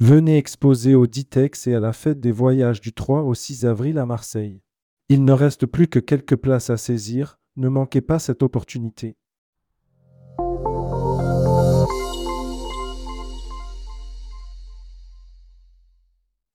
[0.00, 3.98] Venez exposer au Ditex et à la fête des voyages du 3 au 6 avril
[3.98, 4.62] à Marseille.
[5.08, 9.16] Il ne reste plus que quelques places à saisir, ne manquez pas cette opportunité.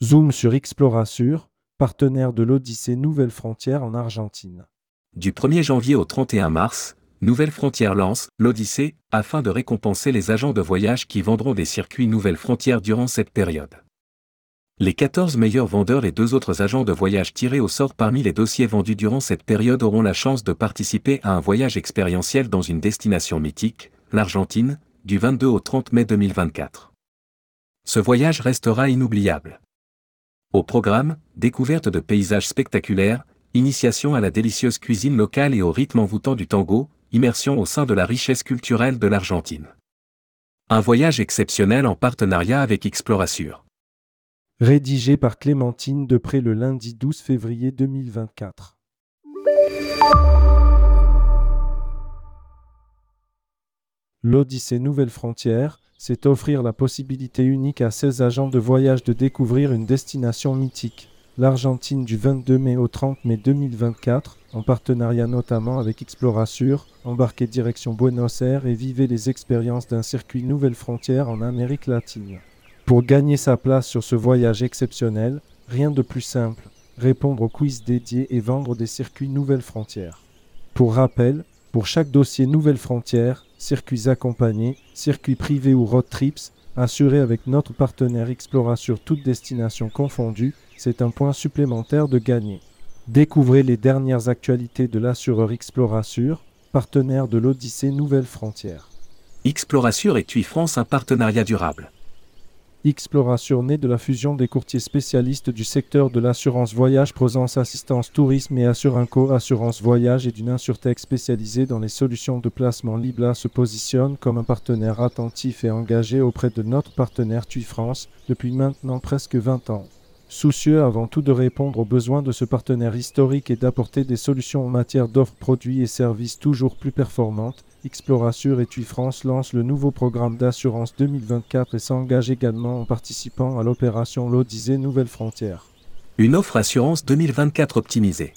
[0.00, 4.68] Zoom sur Explorasure, partenaire de l'Odyssée Nouvelle Frontière en Argentine.
[5.16, 10.52] Du 1er janvier au 31 mars, Nouvelle Frontière lance l'Odyssée afin de récompenser les agents
[10.52, 13.76] de voyage qui vendront des circuits Nouvelle Frontière durant cette période.
[14.78, 18.34] Les 14 meilleurs vendeurs et deux autres agents de voyage tirés au sort parmi les
[18.34, 22.60] dossiers vendus durant cette période auront la chance de participer à un voyage expérientiel dans
[22.60, 26.92] une destination mythique, l'Argentine, du 22 au 30 mai 2024.
[27.86, 29.62] Ce voyage restera inoubliable.
[30.52, 36.00] Au programme, découverte de paysages spectaculaires, initiation à la délicieuse cuisine locale et au rythme
[36.00, 39.68] envoûtant du tango, immersion au sein de la richesse culturelle de l'Argentine.
[40.68, 43.64] Un voyage exceptionnel en partenariat avec Explorasure.
[44.60, 48.76] Rédigé par Clémentine Depré le lundi 12 février 2024.
[54.24, 59.72] L'Odyssée Nouvelle Frontière, c'est offrir la possibilité unique à 16 agents de voyage de découvrir
[59.72, 66.00] une destination mythique, l'Argentine du 22 mai au 30 mai 2024, en partenariat notamment avec
[66.00, 71.88] Explorasure, embarquez direction Buenos Aires et vivez les expériences d'un circuit Nouvelle Frontière en Amérique
[71.88, 72.38] latine.
[72.86, 77.82] Pour gagner sa place sur ce voyage exceptionnel, rien de plus simple, répondre aux quiz
[77.82, 80.20] dédiés et vendre des circuits Nouvelle Frontière.
[80.72, 87.18] Pour rappel, pour chaque dossier Nouvelle Frontière, circuits accompagnés, circuits privés ou road trips, assurés
[87.18, 92.60] avec notre partenaire Explora sur toute destination confondue, c'est un point supplémentaire de gagner.
[93.08, 96.42] Découvrez les dernières actualités de l'assureur Explorasure,
[96.72, 98.88] partenaire de l'Odyssée Nouvelle Frontière.
[99.44, 101.90] Explorasure et TUI France un partenariat durable.
[102.86, 108.10] Exploration née de la fusion des courtiers spécialistes du secteur de l'assurance voyage Prosence Assistance
[108.10, 113.34] Tourisme et Assurinco Assurance Voyage et d'une insurtech spécialisée dans les solutions de placement Libla
[113.34, 118.52] se positionne comme un partenaire attentif et engagé auprès de notre partenaire TUI France depuis
[118.52, 119.86] maintenant presque 20 ans.
[120.34, 124.66] Soucieux avant tout de répondre aux besoins de ce partenaire historique et d'apporter des solutions
[124.66, 129.62] en matière d'offres produits et services toujours plus performantes, Explorasure et TUI France lancent le
[129.62, 135.66] nouveau programme d'assurance 2024 et s'engage également en participant à l'opération l'Odyssée Nouvelle Frontière.
[136.18, 138.32] Une offre assurance 2024 optimisée.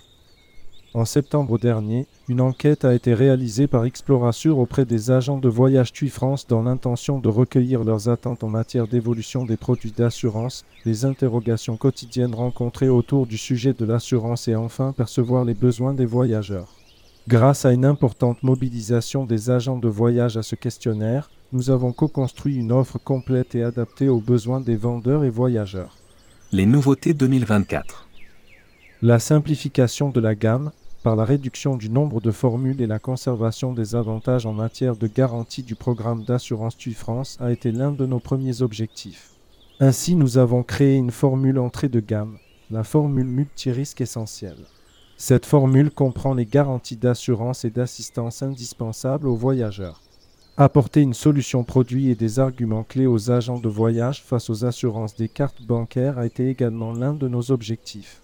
[0.97, 5.93] En septembre dernier, une enquête a été réalisée par Explorasure auprès des agents de voyage
[5.93, 11.05] TUI France dans l'intention de recueillir leurs attentes en matière d'évolution des produits d'assurance, les
[11.05, 16.73] interrogations quotidiennes rencontrées autour du sujet de l'assurance et enfin percevoir les besoins des voyageurs.
[17.27, 22.55] Grâce à une importante mobilisation des agents de voyage à ce questionnaire, nous avons co-construit
[22.55, 25.95] une offre complète et adaptée aux besoins des vendeurs et voyageurs.
[26.51, 28.07] Les nouveautés 2024.
[29.03, 30.71] La simplification de la gamme,
[31.03, 35.07] par la réduction du nombre de formules et la conservation des avantages en matière de
[35.07, 39.31] garantie du programme d'assurance TUI France a été l'un de nos premiers objectifs.
[39.79, 42.37] Ainsi, nous avons créé une formule entrée de gamme,
[42.71, 44.65] la formule multirisque essentielle.
[45.17, 50.01] Cette formule comprend les garanties d'assurance et d'assistance indispensables aux voyageurs.
[50.57, 55.15] Apporter une solution produit et des arguments clés aux agents de voyage face aux assurances
[55.15, 58.21] des cartes bancaires a été également l'un de nos objectifs.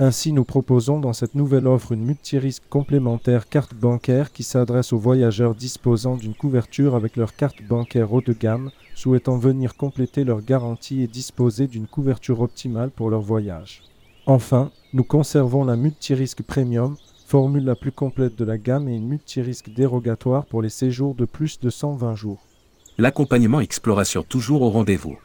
[0.00, 4.98] Ainsi, nous proposons dans cette nouvelle offre une multirisque complémentaire carte bancaire qui s'adresse aux
[4.98, 10.42] voyageurs disposant d'une couverture avec leur carte bancaire haut de gamme, souhaitant venir compléter leur
[10.42, 13.82] garantie et disposer d'une couverture optimale pour leur voyage.
[14.26, 19.06] Enfin, nous conservons la multirisque premium, formule la plus complète de la gamme et une
[19.06, 22.42] multirisque dérogatoire pour les séjours de plus de 120 jours.
[22.98, 25.16] L'accompagnement Explorasure toujours au rendez-vous.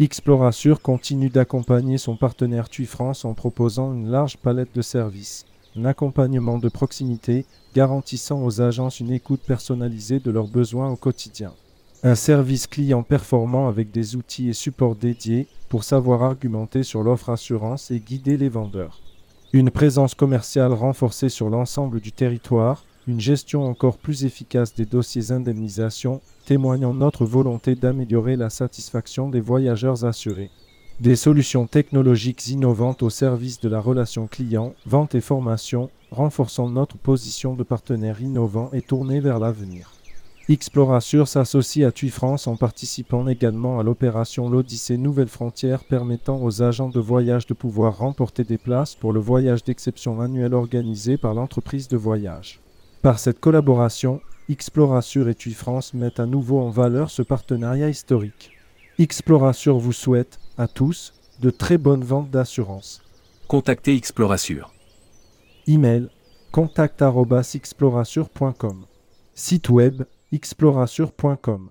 [0.00, 5.44] Explorasure continue d'accompagner son partenaire TUI France en proposant une large palette de services.
[5.76, 11.52] Un accompagnement de proximité garantissant aux agences une écoute personnalisée de leurs besoins au quotidien.
[12.04, 17.30] Un service client performant avec des outils et supports dédiés pour savoir argumenter sur l'offre
[17.30, 19.00] assurance et guider les vendeurs.
[19.52, 25.32] Une présence commerciale renforcée sur l'ensemble du territoire, une gestion encore plus efficace des dossiers
[25.32, 30.50] indemnisation, témoignant notre volonté d'améliorer la satisfaction des voyageurs assurés.
[31.00, 36.98] Des solutions technologiques innovantes au service de la relation client, vente et formation, renforçant notre
[36.98, 39.94] position de partenaire innovant et tourné vers l'avenir.
[40.50, 46.62] Explorasure s'associe à TUI France en participant également à l'opération l'Odyssée Nouvelle Frontière permettant aux
[46.62, 51.32] agents de voyage de pouvoir remporter des places pour le voyage d'exception annuel organisé par
[51.32, 52.60] l'entreprise de voyage.
[53.02, 58.52] Par cette collaboration, Explorasure et TUI France mettent à nouveau en valeur ce partenariat historique.
[58.98, 63.02] Explorasure vous souhaite, à tous, de très bonnes ventes d'assurance.
[63.46, 64.72] Contactez Explorasure.
[65.68, 66.08] Email
[66.50, 68.86] contact@explorasure.com.
[69.34, 70.02] Site web
[70.32, 71.70] explorasure.com.